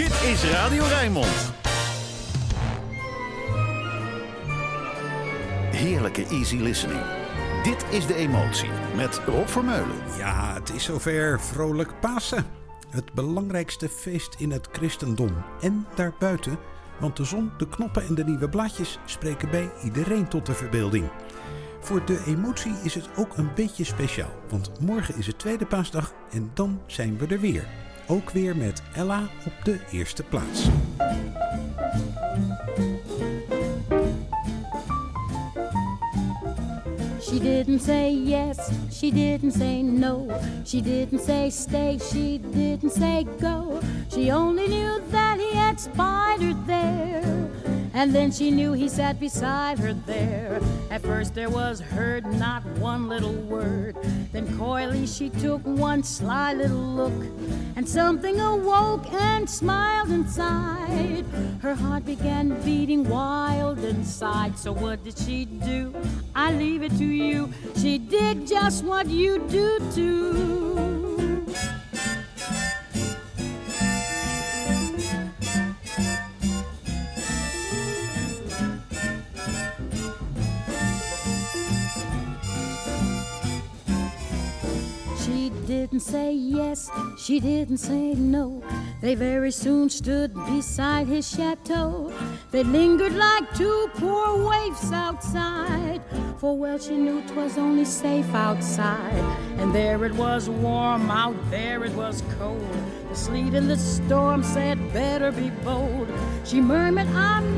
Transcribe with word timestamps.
Dit 0.00 0.22
is 0.22 0.44
Radio 0.44 0.84
Rijnmond. 0.84 1.52
Heerlijke 5.70 6.26
easy 6.26 6.56
listening. 6.56 7.00
Dit 7.62 7.84
is 7.90 8.06
De 8.06 8.14
Emotie 8.14 8.68
met 8.96 9.20
Rob 9.26 9.46
Vermeulen. 9.46 9.96
Ja, 10.18 10.54
het 10.54 10.70
is 10.70 10.84
zover 10.84 11.40
vrolijk 11.40 12.00
Pasen. 12.00 12.46
Het 12.90 13.12
belangrijkste 13.12 13.88
feest 13.88 14.34
in 14.38 14.50
het 14.50 14.68
christendom 14.72 15.44
en 15.60 15.86
daarbuiten. 15.94 16.58
Want 17.00 17.16
de 17.16 17.24
zon, 17.24 17.50
de 17.58 17.68
knoppen 17.68 18.06
en 18.06 18.14
de 18.14 18.24
nieuwe 18.24 18.48
blaadjes 18.48 18.98
spreken 19.04 19.50
bij 19.50 19.70
iedereen 19.84 20.28
tot 20.28 20.46
de 20.46 20.54
verbeelding. 20.54 21.10
Voor 21.80 22.04
de 22.04 22.22
emotie 22.26 22.74
is 22.82 22.94
het 22.94 23.08
ook 23.16 23.36
een 23.36 23.54
beetje 23.54 23.84
speciaal, 23.84 24.32
want 24.48 24.80
morgen 24.80 25.16
is 25.16 25.26
het 25.26 25.38
tweede 25.38 25.66
paasdag 25.66 26.12
en 26.30 26.50
dan 26.54 26.80
zijn 26.86 27.18
we 27.18 27.26
er 27.26 27.40
weer. 27.40 27.89
Ook 28.10 28.30
weer 28.30 28.56
met 28.56 28.82
Ella 28.94 29.20
op 29.46 29.52
de 29.64 29.78
eerste 29.90 30.22
plaats. 30.22 30.68
She 37.20 37.38
didn't 37.38 37.82
say 37.82 38.10
yes, 38.12 38.70
she 38.90 39.10
didn't 39.12 39.52
say 39.52 39.82
no, 39.82 40.26
she 40.64 40.82
didn't 40.82 41.22
say 41.24 41.50
stay, 41.50 41.98
she 41.98 42.40
didn't 42.52 42.92
say 42.92 43.26
go. 43.40 43.78
She 44.08 44.32
only 44.32 44.66
knew 44.66 45.00
that 45.10 45.38
he 45.38 45.56
had 45.56 45.80
spied 45.80 46.42
her 46.42 46.54
there. 46.66 47.69
And 47.92 48.14
then 48.14 48.30
she 48.30 48.50
knew 48.50 48.72
he 48.72 48.88
sat 48.88 49.18
beside 49.18 49.78
her 49.80 49.92
there. 49.92 50.60
At 50.90 51.02
first 51.02 51.34
there 51.34 51.50
was 51.50 51.80
heard 51.80 52.24
not 52.34 52.64
one 52.78 53.08
little 53.08 53.32
word. 53.32 53.96
Then 54.32 54.56
coyly 54.58 55.06
she 55.06 55.28
took 55.30 55.60
one 55.62 56.02
sly 56.02 56.54
little 56.54 56.76
look. 56.76 57.12
And 57.76 57.88
something 57.88 58.40
awoke 58.40 59.12
and 59.12 59.48
smiled 59.48 60.10
inside. 60.10 61.24
Her 61.62 61.74
heart 61.74 62.04
began 62.04 62.60
beating 62.62 63.08
wild 63.08 63.78
inside. 63.80 64.58
So 64.58 64.72
what 64.72 65.02
did 65.02 65.18
she 65.18 65.44
do? 65.44 65.94
I 66.34 66.52
leave 66.52 66.82
it 66.82 66.96
to 66.98 67.04
you. 67.04 67.52
She 67.76 67.98
did 67.98 68.46
just 68.46 68.84
what 68.84 69.08
you 69.08 69.38
do 69.48 69.78
too. 69.92 70.89
Didn't 85.80 86.00
say 86.00 86.30
yes, 86.30 86.90
she 87.16 87.40
didn't 87.40 87.78
say 87.78 88.12
no. 88.12 88.62
They 89.00 89.14
very 89.14 89.50
soon 89.50 89.88
stood 89.88 90.34
beside 90.34 91.06
his 91.06 91.26
chateau. 91.26 92.12
They 92.50 92.62
lingered 92.64 93.14
like 93.14 93.50
two 93.54 93.88
poor 93.94 94.44
waifs 94.46 94.92
outside, 94.92 96.02
for 96.36 96.54
well 96.58 96.78
she 96.78 96.98
knew 96.98 97.22
'twas 97.22 97.56
only 97.56 97.86
safe 97.86 98.30
outside. 98.34 99.24
And 99.56 99.74
there 99.74 100.04
it 100.04 100.12
was 100.12 100.50
warm, 100.50 101.10
out 101.10 101.38
there 101.50 101.82
it 101.82 101.94
was 101.94 102.22
cold. 102.38 102.76
The 103.08 103.16
sleet 103.16 103.54
and 103.54 103.70
the 103.70 103.78
storm 103.78 104.42
said, 104.42 104.76
Better 104.92 105.32
be 105.32 105.48
bold. 105.64 106.08
She 106.44 106.60
murmured, 106.60 107.08
I'm 107.08 107.56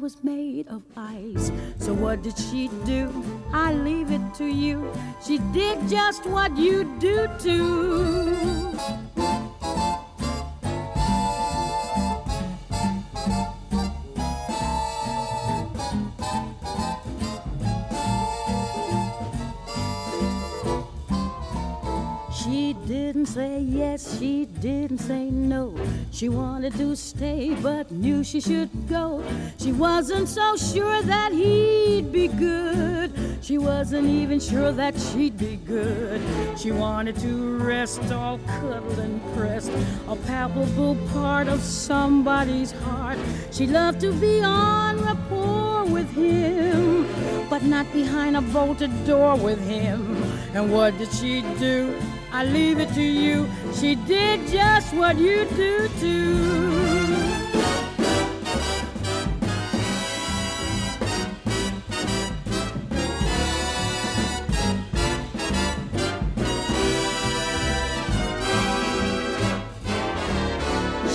was 0.00 0.22
made 0.22 0.68
of 0.68 0.82
ice. 0.96 1.50
So 1.78 1.92
what 1.92 2.22
did 2.22 2.38
she 2.38 2.68
do? 2.84 3.10
I 3.52 3.72
leave 3.72 4.10
it 4.10 4.34
to 4.34 4.46
you. 4.46 4.92
She 5.24 5.38
did 5.52 5.88
just 5.88 6.24
what 6.26 6.56
you 6.56 6.84
do 6.98 7.28
too. 7.38 9.47
Didn't 23.18 23.34
say 23.34 23.58
yes, 23.58 24.20
she 24.20 24.44
didn't 24.44 24.98
say 24.98 25.24
no. 25.28 25.74
She 26.12 26.28
wanted 26.28 26.74
to 26.74 26.94
stay, 26.94 27.52
but 27.60 27.90
knew 27.90 28.22
she 28.22 28.40
should 28.40 28.70
go. 28.88 29.24
She 29.58 29.72
wasn't 29.72 30.28
so 30.28 30.56
sure 30.56 31.02
that 31.02 31.32
he'd 31.32 32.12
be 32.12 32.28
good. 32.28 33.10
She 33.40 33.58
wasn't 33.58 34.06
even 34.06 34.38
sure 34.38 34.70
that 34.70 34.96
she'd 35.00 35.36
be 35.36 35.56
good. 35.56 36.20
She 36.56 36.70
wanted 36.70 37.16
to 37.18 37.58
rest 37.58 38.12
all 38.12 38.38
cuddled 38.60 39.00
and 39.00 39.20
pressed, 39.34 39.72
a 40.06 40.14
palpable 40.14 40.96
part 41.12 41.48
of 41.48 41.60
somebody's 41.60 42.70
heart. 42.70 43.18
She 43.50 43.66
loved 43.66 44.00
to 44.02 44.12
be 44.12 44.42
on 44.42 45.02
rapport 45.02 45.86
with 45.86 46.08
him, 46.14 47.08
but 47.50 47.64
not 47.64 47.92
behind 47.92 48.36
a 48.36 48.42
bolted 48.42 48.92
door 49.04 49.34
with 49.34 49.60
him. 49.66 50.22
And 50.54 50.72
what 50.72 50.96
did 50.98 51.12
she 51.12 51.42
do? 51.58 51.98
I 52.30 52.44
leave 52.44 52.78
it 52.78 52.92
to 52.94 53.02
you. 53.02 53.48
She 53.74 53.94
did 53.94 54.46
just 54.48 54.94
what 54.94 55.16
you 55.16 55.46
do 55.56 55.88
too. 55.98 57.38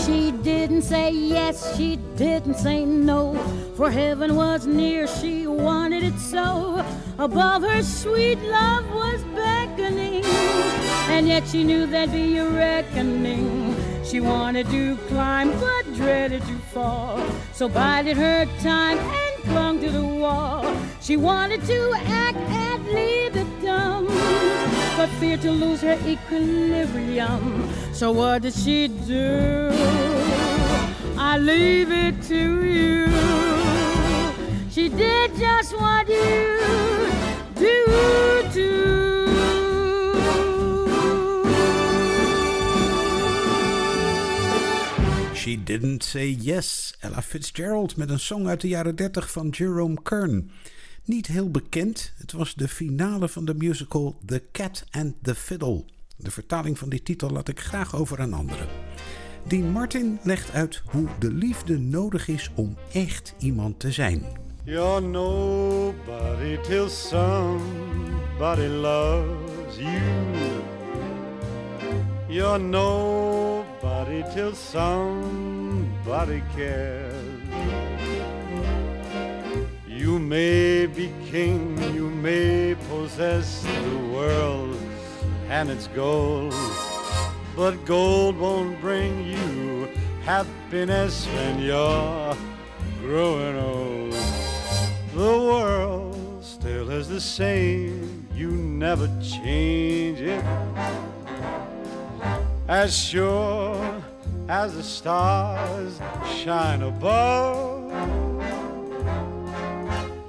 She 0.03 0.31
didn't 0.31 0.81
say 0.81 1.11
yes, 1.11 1.77
she 1.77 1.97
didn't 2.17 2.55
say 2.55 2.85
no. 2.85 3.35
For 3.77 3.91
heaven 3.91 4.35
was 4.35 4.65
near, 4.65 5.07
she 5.07 5.47
wanted 5.47 6.03
it 6.03 6.19
so. 6.19 6.83
Above 7.19 7.61
her, 7.61 7.83
sweet 7.83 8.39
love 8.39 8.85
was 8.93 9.23
beckoning 9.35 10.23
and 11.13 11.27
yet 11.27 11.47
she 11.47 11.63
knew 11.63 11.85
there'd 11.85 12.11
be 12.11 12.37
a 12.37 12.49
reckoning. 12.49 13.75
She 14.03 14.19
wanted 14.19 14.67
to 14.71 14.97
climb, 15.09 15.51
but 15.59 15.83
dreaded 15.93 16.41
to 16.41 16.57
fall. 16.73 17.23
So 17.53 17.69
bided 17.69 18.17
her 18.17 18.45
time 18.61 18.97
and 18.97 19.43
clung 19.43 19.79
to 19.81 19.91
the 19.91 20.03
wall. 20.03 20.65
She 21.01 21.15
wanted 21.15 21.63
to 21.65 21.93
act 22.27 22.37
and 22.37 22.83
leave 22.87 23.35
it 23.35 23.61
dumb, 23.61 24.07
but 24.97 25.09
feared 25.19 25.41
to 25.41 25.51
lose 25.51 25.81
her 25.81 25.99
equilibrium. 26.07 27.69
So 27.93 28.11
what 28.11 28.41
did 28.41 28.55
she 28.55 28.87
do? 28.87 29.69
I 31.15 31.37
leave 31.37 31.91
it 31.91 32.23
to 32.23 32.63
you. 32.63 33.07
She 34.71 34.89
did 34.89 35.35
just 35.35 35.79
what 35.79 36.09
you 36.09 36.92
She 45.53 45.63
Didn't 45.63 46.03
Say 46.03 46.37
Yes, 46.39 46.93
Ella 46.99 47.21
Fitzgerald 47.21 47.97
met 47.97 48.09
een 48.09 48.19
song 48.19 48.47
uit 48.47 48.61
de 48.61 48.67
jaren 48.67 48.95
30 48.95 49.31
van 49.31 49.49
Jerome 49.49 50.01
Kern. 50.03 50.51
Niet 51.05 51.27
heel 51.27 51.51
bekend, 51.51 52.13
het 52.17 52.31
was 52.31 52.53
de 52.53 52.67
finale 52.67 53.27
van 53.27 53.45
de 53.45 53.53
musical 53.53 54.19
The 54.25 54.43
Cat 54.51 54.83
and 54.91 55.13
the 55.21 55.35
Fiddle. 55.35 55.85
De 56.17 56.31
vertaling 56.31 56.77
van 56.77 56.89
die 56.89 57.03
titel 57.03 57.29
laat 57.29 57.47
ik 57.47 57.59
graag 57.59 57.95
over 57.95 58.19
aan 58.19 58.33
anderen. 58.33 58.67
Dean 59.47 59.71
Martin 59.71 60.19
legt 60.23 60.51
uit 60.51 60.81
hoe 60.85 61.07
de 61.19 61.31
liefde 61.31 61.79
nodig 61.79 62.27
is 62.27 62.51
om 62.55 62.77
echt 62.93 63.33
iemand 63.39 63.79
te 63.79 63.91
zijn. 63.91 64.23
You're 64.63 65.07
nobody 65.07 66.57
till 66.61 66.89
somebody 66.89 68.67
loves 68.67 69.77
you. 69.77 70.52
You're 72.33 72.57
nobody 72.57 74.23
till 74.33 74.55
somebody 74.55 76.41
cares. 76.55 77.39
You 79.87 80.17
may 80.17 80.87
be 80.87 81.13
king, 81.29 81.77
you 81.93 82.09
may 82.09 82.75
possess 82.89 83.61
the 83.61 83.97
world 84.11 84.75
and 85.47 85.69
its 85.69 85.85
gold, 85.89 86.55
but 87.55 87.85
gold 87.85 88.35
won't 88.39 88.81
bring 88.81 89.27
you 89.27 89.87
happiness 90.23 91.27
when 91.27 91.59
you're 91.59 92.35
growing 92.99 93.57
old. 93.57 94.13
The 95.13 95.37
world 95.51 96.43
still 96.43 96.89
is 96.89 97.07
the 97.07 97.21
same, 97.21 98.27
you 98.33 98.49
never 98.49 99.07
change 99.21 100.19
it 100.19 100.43
as 102.67 102.95
sure 102.95 104.03
as 104.47 104.75
the 104.75 104.83
stars 104.83 105.99
shine 106.43 106.81
above. 106.81 107.91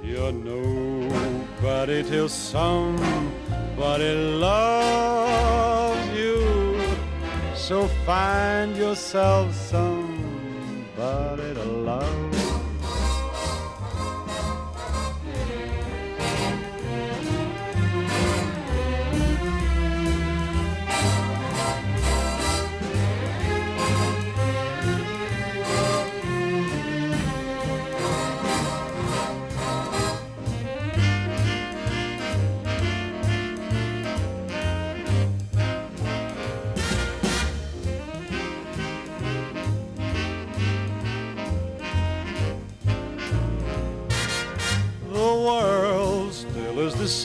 You're 0.03 0.31
nobody 0.31 2.03
till 2.03 2.29
somebody 2.29 4.15
loves 4.39 6.09
you. 6.17 6.81
So 7.55 7.87
find 8.05 8.75
yourself 8.75 9.53
somebody 9.55 11.53
to 11.53 11.63
love. 11.63 12.34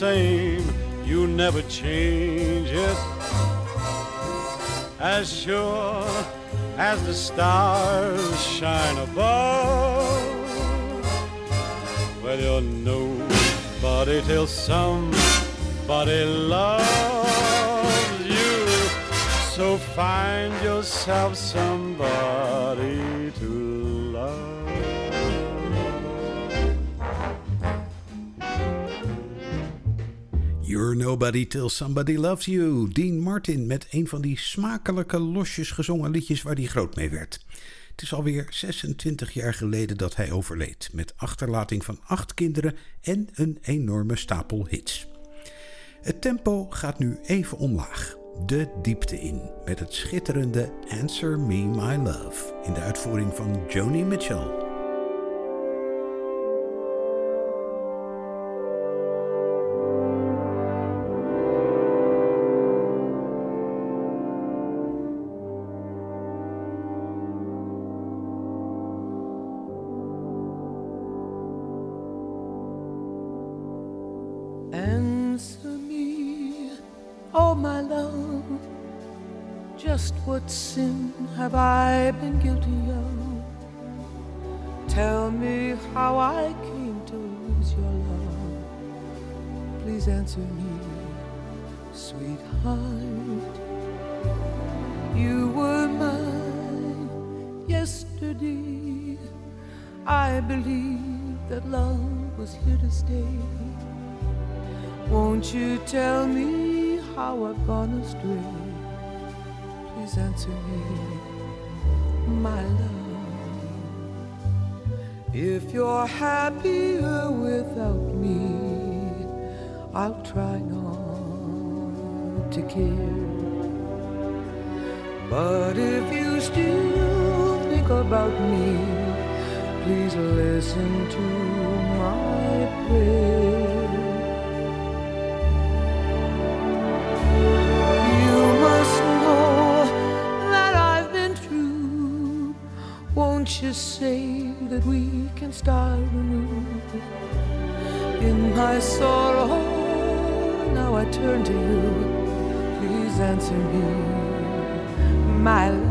Same, 0.01 0.65
you 1.05 1.27
never 1.27 1.61
change 1.69 2.71
it. 2.71 2.97
As 4.99 5.31
sure 5.31 6.03
as 6.75 7.05
the 7.05 7.13
stars 7.13 8.43
shine 8.43 8.97
above, 8.97 10.23
well, 12.23 12.39
you're 12.39 12.61
nobody 12.61 14.23
till 14.23 14.47
somebody 14.47 16.25
loves 16.25 18.25
you. 18.25 18.65
So 19.55 19.77
find 19.77 20.51
yourself 20.63 21.35
somebody 21.35 23.20
You're 30.81 30.95
Nobody 30.95 31.47
Till 31.47 31.69
Somebody 31.69 32.17
Loves 32.17 32.45
You. 32.45 32.89
Dean 32.89 33.19
Martin 33.19 33.67
met 33.67 33.87
een 33.89 34.07
van 34.07 34.21
die 34.21 34.39
smakelijke 34.39 35.19
losjes 35.19 35.71
gezongen 35.71 36.11
liedjes 36.11 36.41
waar 36.41 36.55
hij 36.55 36.65
groot 36.65 36.95
mee 36.95 37.09
werd. 37.09 37.45
Het 37.91 38.01
is 38.01 38.13
alweer 38.13 38.47
26 38.49 39.31
jaar 39.31 39.53
geleden 39.53 39.97
dat 39.97 40.15
hij 40.15 40.31
overleed, 40.31 40.89
met 40.93 41.13
achterlating 41.17 41.85
van 41.85 41.99
acht 42.05 42.33
kinderen 42.33 42.75
en 43.01 43.29
een 43.33 43.57
enorme 43.61 44.15
stapel 44.15 44.67
hits. 44.69 45.07
Het 46.01 46.21
tempo 46.21 46.69
gaat 46.69 46.99
nu 46.99 47.19
even 47.23 47.57
omlaag, 47.57 48.15
de 48.45 48.67
diepte 48.81 49.19
in, 49.19 49.51
met 49.65 49.79
het 49.79 49.93
schitterende 49.93 50.73
Answer 51.01 51.39
Me 51.39 51.63
My 51.63 51.95
Love 51.95 52.53
in 52.63 52.73
de 52.73 52.81
uitvoering 52.81 53.35
van 53.35 53.63
Joni 53.67 54.03
Mitchell. 54.03 54.70
What 80.31 80.49
sin 80.49 81.13
have 81.35 81.55
I 81.55 82.11
been 82.11 82.39
guilty 82.39 82.89
of? 82.89 83.43
Tell 84.87 85.29
me 85.29 85.75
how 85.93 86.17
I 86.17 86.55
came 86.63 87.01
to 87.07 87.15
lose 87.15 87.73
your 87.73 87.91
love. 87.91 89.81
Please 89.83 90.07
answer 90.07 90.39
me, 90.39 90.71
sweetheart. 91.91 93.57
You 95.17 95.49
were 95.49 95.89
mine 95.89 97.09
yesterday. 97.67 99.17
I 100.05 100.39
believe 100.39 101.39
that 101.49 101.67
love 101.67 102.39
was 102.39 102.55
here 102.63 102.77
to 102.77 102.89
stay. 102.89 103.35
Won't 105.09 105.53
you 105.53 105.77
tell 105.79 106.25
me 106.25 107.01
how 107.15 107.43
I've 107.43 107.67
gone 107.67 107.99
astray? 107.99 108.60
Please 110.11 110.17
answer 110.17 110.49
me, 110.49 110.81
my 112.27 112.61
love. 112.63 112.89
If 115.33 115.71
you're 115.73 116.05
happier 116.05 117.31
without 117.31 118.13
me, 118.15 119.25
I'll 119.93 120.21
try 120.23 120.59
not 120.59 122.51
to 122.51 122.61
care. 122.63 123.19
But 125.29 125.77
if 125.77 126.13
you 126.13 126.41
still 126.41 127.59
think 127.69 127.89
about 127.89 128.33
me, 128.51 128.77
please 129.83 130.15
listen 130.15 131.09
to 131.09 131.21
my 131.99 132.67
prayer. 132.87 133.30
Sorrow, 148.81 149.47
now 150.73 150.95
I 150.95 151.05
turn 151.05 151.43
to 151.43 151.53
you. 151.53 151.81
Please 152.79 153.19
answer 153.19 153.53
me, 153.53 153.81
my 155.39 155.69
love. 155.69 155.90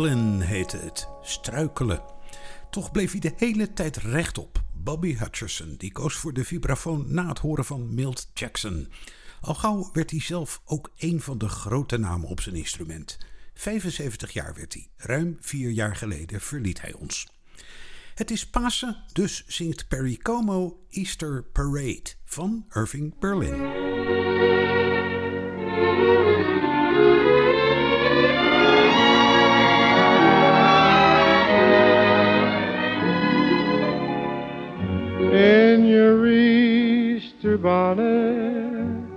Stumbling 0.00 0.44
heette 0.44 0.76
het, 0.76 1.08
struikelen. 1.22 2.02
Toch 2.70 2.90
bleef 2.90 3.10
hij 3.10 3.20
de 3.20 3.32
hele 3.36 3.72
tijd 3.72 3.96
rechtop. 3.96 4.62
Bobby 4.72 5.16
Hutcherson 5.16 5.74
die 5.78 5.92
koos 5.92 6.14
voor 6.14 6.32
de 6.32 6.44
vibrafoon 6.44 7.04
na 7.08 7.28
het 7.28 7.38
horen 7.38 7.64
van 7.64 7.94
Milt 7.94 8.30
Jackson. 8.34 8.88
Al 9.40 9.54
gauw 9.54 9.90
werd 9.92 10.10
hij 10.10 10.20
zelf 10.20 10.62
ook 10.64 10.90
een 10.96 11.20
van 11.20 11.38
de 11.38 11.48
grote 11.48 11.96
namen 11.96 12.28
op 12.28 12.40
zijn 12.40 12.54
instrument. 12.54 13.18
75 13.54 14.30
jaar 14.30 14.54
werd 14.54 14.72
hij. 14.74 14.88
Ruim 14.96 15.36
vier 15.40 15.70
jaar 15.70 15.96
geleden 15.96 16.40
verliet 16.40 16.80
hij 16.80 16.92
ons. 16.92 17.26
Het 18.14 18.30
is 18.30 18.46
Pasen, 18.46 19.04
dus 19.12 19.44
zingt 19.46 19.88
Perry 19.88 20.16
Como 20.16 20.86
Easter 20.90 21.44
Parade 21.44 22.10
van 22.24 22.66
Irving 22.68 23.18
Berlin. 23.18 23.88
Your 36.10 36.26
Easter 36.26 37.56
bonnet 37.56 39.08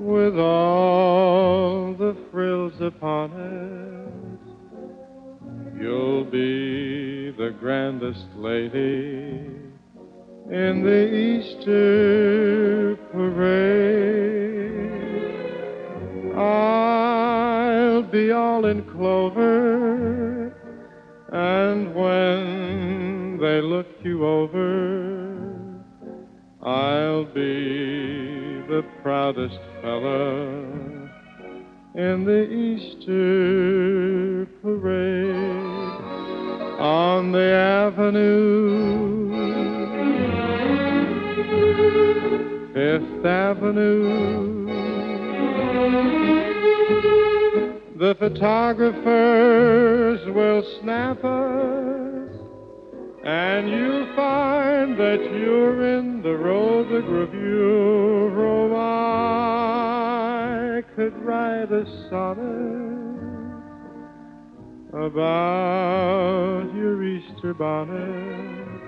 with 0.00 0.36
all 0.36 1.94
the 1.94 2.16
frills 2.32 2.72
upon 2.80 3.30
it. 3.30 4.40
You'll 5.80 6.24
be 6.24 7.30
the 7.30 7.50
grandest 7.60 8.26
lady 8.34 9.46
in 10.50 10.82
the 10.82 11.14
Easter 11.14 12.96
parade. 13.12 14.02
I'll 16.36 18.02
be 18.02 18.32
all 18.32 18.66
in 18.66 18.82
clover, 18.90 20.52
and 21.32 21.94
when 21.94 23.38
they 23.40 23.60
look 23.60 23.86
you 24.02 24.26
over, 24.26 25.21
I'll 26.64 27.24
be 27.24 28.62
the 28.68 28.84
proudest 29.02 29.58
fella 29.80 30.60
in 31.96 32.24
the 32.24 32.48
Easter 32.48 34.46
parade 34.62 35.34
on 36.78 37.32
the 37.32 37.52
avenue, 37.52 39.32
Fifth 42.72 43.26
Avenue. 43.26 44.68
The 47.98 48.14
photographers 48.20 50.20
will 50.32 50.62
snap 50.80 51.24
us 51.24 52.30
and 53.24 53.68
you'll 53.68 54.06
find 54.14 54.51
that 54.90 55.22
you're 55.22 55.98
in 55.98 56.22
the 56.22 56.28
rotogravure. 56.28 58.02
Oh, 58.36 58.74
I 60.74 60.82
could 60.96 61.14
write 61.22 61.70
a 61.70 61.84
sonnet 62.10 62.92
about 64.92 66.74
your 66.74 67.02
Easter 67.04 67.54
bonnet 67.54 68.82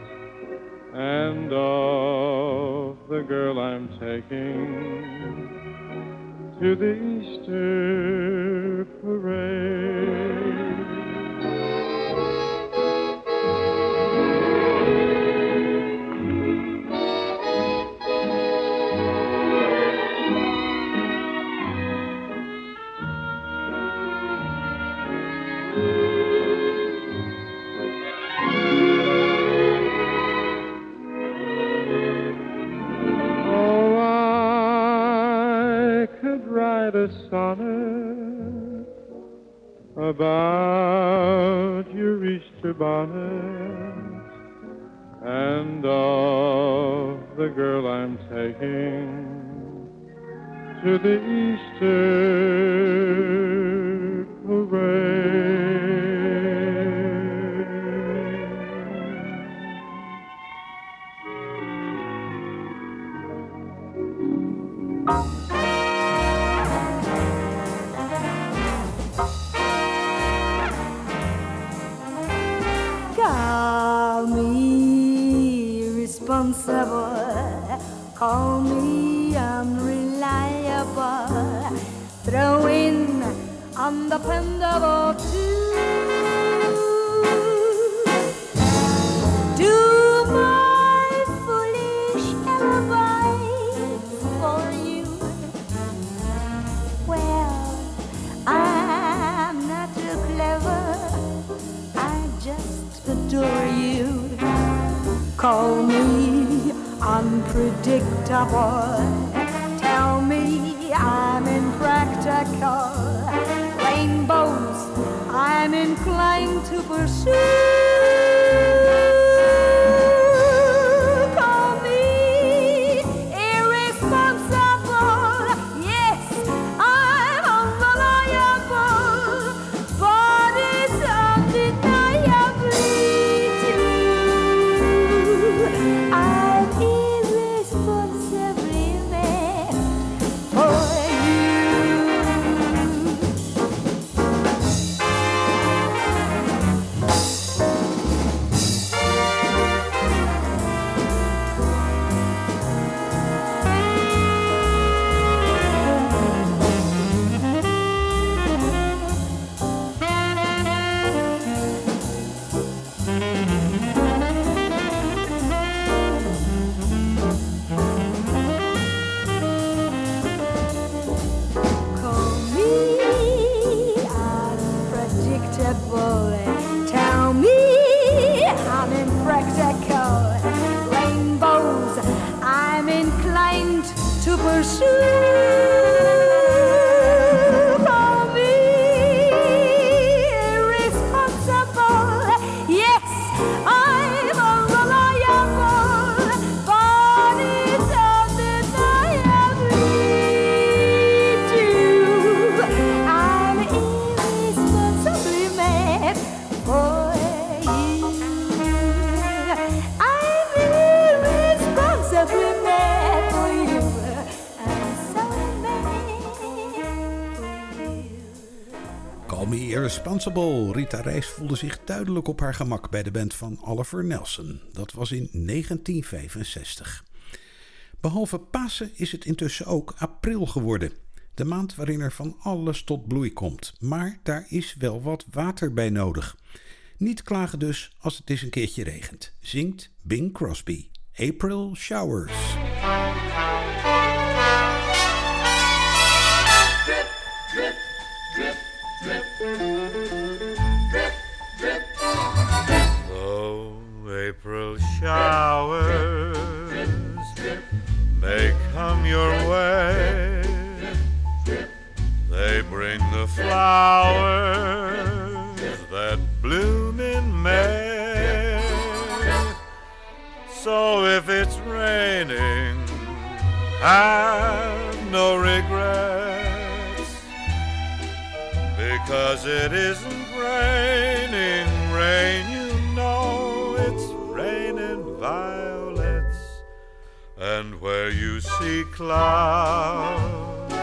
and 0.94 1.52
of 1.52 2.96
the 3.08 3.22
girl 3.22 3.58
I'm 3.60 3.88
taking 4.00 5.48
to 6.60 6.74
the 6.76 6.94
Easter 7.20 8.86
parade. 9.00 10.63
Sonnet 37.34 38.86
about 39.96 41.84
your 41.92 42.24
Easter 42.24 42.72
bonnet 42.72 44.22
and 45.24 45.84
of 45.84 47.18
the 47.36 47.48
girl 47.48 47.88
I'm 47.88 48.16
taking 48.30 49.10
to 50.84 50.96
the 50.96 51.16
Easter 51.42 53.03
Call 78.14 78.60
me 78.62 79.36
unreliable. 79.36 80.96
Throw 82.24 82.66
in. 82.66 83.22
Do 83.76 85.33
unpredictable. 107.54 109.23
Rita 220.26 221.00
Reis 221.00 221.26
voelde 221.26 221.56
zich 221.56 221.78
duidelijk 221.84 222.28
op 222.28 222.40
haar 222.40 222.54
gemak 222.54 222.90
bij 222.90 223.02
de 223.02 223.10
band 223.10 223.34
van 223.34 223.64
Oliver 223.64 224.04
Nelson. 224.04 224.60
Dat 224.72 224.92
was 224.92 225.12
in 225.12 225.28
1965. 225.32 227.04
Behalve 228.00 228.38
Pasen 228.38 228.90
is 228.94 229.12
het 229.12 229.24
intussen 229.24 229.66
ook 229.66 229.94
april 229.96 230.46
geworden. 230.46 230.92
De 231.34 231.44
maand 231.44 231.74
waarin 231.74 232.00
er 232.00 232.12
van 232.12 232.36
alles 232.40 232.84
tot 232.84 233.08
bloei 233.08 233.32
komt. 233.32 233.72
Maar 233.80 234.18
daar 234.22 234.46
is 234.48 234.74
wel 234.78 235.02
wat 235.02 235.24
water 235.30 235.72
bij 235.72 235.90
nodig. 235.90 236.36
Niet 236.96 237.22
klagen 237.22 237.58
dus 237.58 237.96
als 237.98 238.18
het 238.18 238.30
eens 238.30 238.42
een 238.42 238.50
keertje 238.50 238.84
regent. 238.84 239.32
Zingt 239.40 239.90
Bing 240.02 240.32
Crosby. 240.32 240.88
April 241.16 241.74
Showers. 241.74 242.32
Oh, 253.12 253.76
April 254.08 254.78
showers 255.00 256.36
may 258.20 258.54
come 258.72 259.04
your 259.06 259.32
way. 259.48 260.42
They 262.30 262.62
bring 262.62 263.00
the 263.12 263.26
flowers 263.28 265.04
that 265.90 266.18
bloom 266.42 267.00
in 267.00 267.42
May. 267.42 268.60
So 270.48 271.04
if 271.04 271.28
it's 271.28 271.58
raining, 271.58 272.80
have 273.80 275.10
no 275.10 275.36
regrets 275.36 277.20
because 278.76 279.44
it 279.46 279.72
isn't 279.72 280.26
raining 280.36 281.73
rain. 282.04 282.42
You 282.56 282.68
know 282.98 283.20
it's 283.86 284.06
raining 284.38 285.02
violets, 285.26 286.40
and 287.54 287.66
where 287.80 288.10
you 288.10 288.32
see 288.40 288.78
clouds 288.98 290.74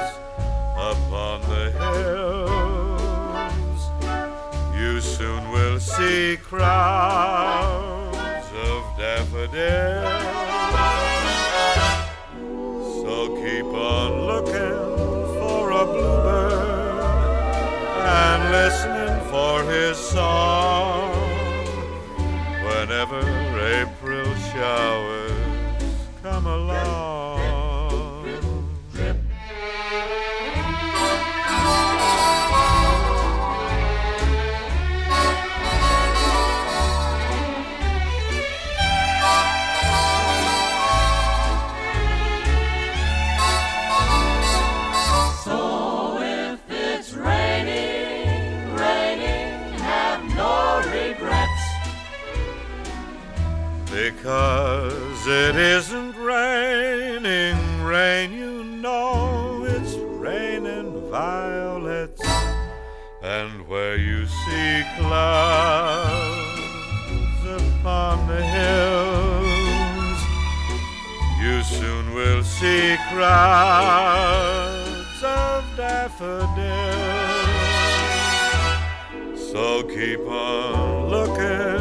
upon 0.91 1.38
the 1.53 1.65
hills, 1.81 3.81
you 4.79 4.91
soon 5.15 5.41
will 5.55 5.79
see 5.79 6.38
crowds 6.49 8.47
of 8.69 8.79
daffodils. 9.01 10.29
So 13.03 13.15
keep 13.41 13.69
on 13.95 14.10
looking 14.31 14.79
for 15.39 15.63
a 15.81 15.84
bluebird 15.93 16.99
and 18.27 18.39
listening 18.60 19.17
for 19.34 19.53
his 19.73 19.95
song 19.97 20.40
clouds 65.12 66.63
upon 67.43 68.15
the 68.28 68.41
hills, 68.56 70.19
you 71.41 71.62
soon 71.63 72.13
will 72.13 72.43
see 72.43 72.95
crowds 73.10 74.41
of 75.21 75.65
daffodils. 75.76 76.71
So 79.52 79.84
keep 79.84 80.21
on 80.21 81.10
looking 81.10 81.80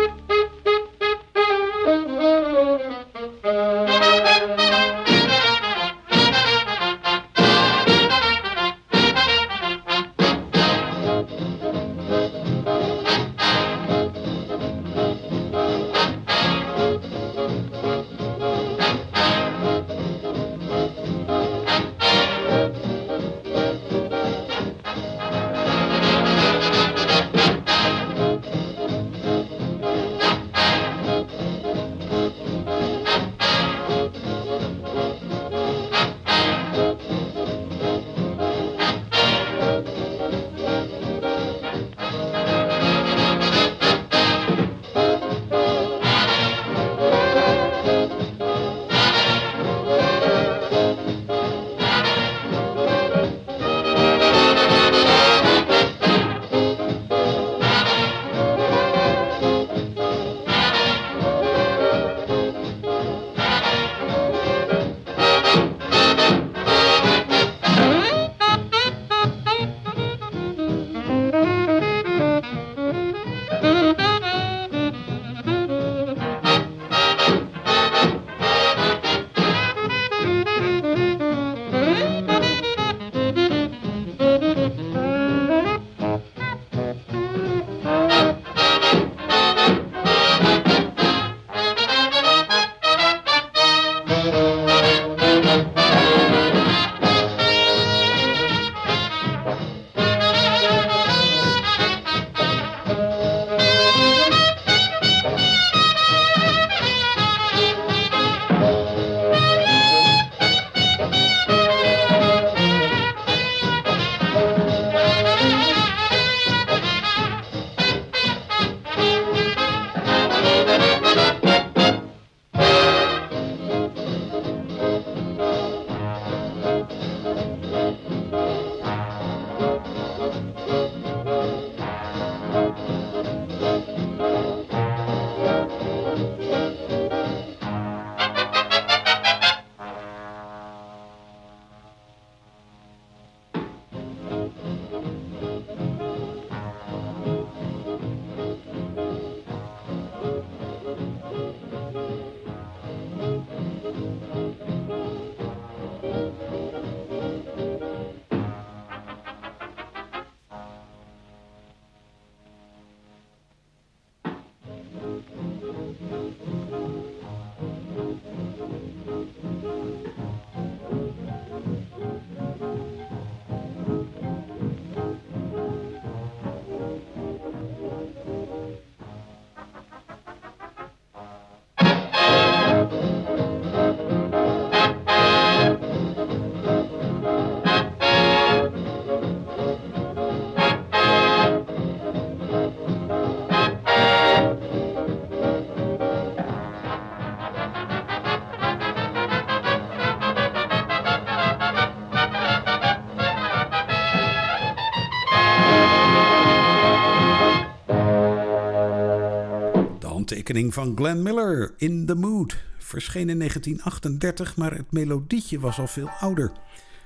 Van 210.55 210.91
Glenn 210.95 211.21
Miller, 211.21 211.73
In 211.77 212.05
the 212.05 212.15
Mood. 212.15 212.57
Verscheen 212.77 213.29
in 213.29 213.37
1938, 213.37 214.57
maar 214.57 214.73
het 214.73 214.91
melodietje 214.91 215.59
was 215.59 215.79
al 215.79 215.87
veel 215.87 216.09
ouder. 216.19 216.51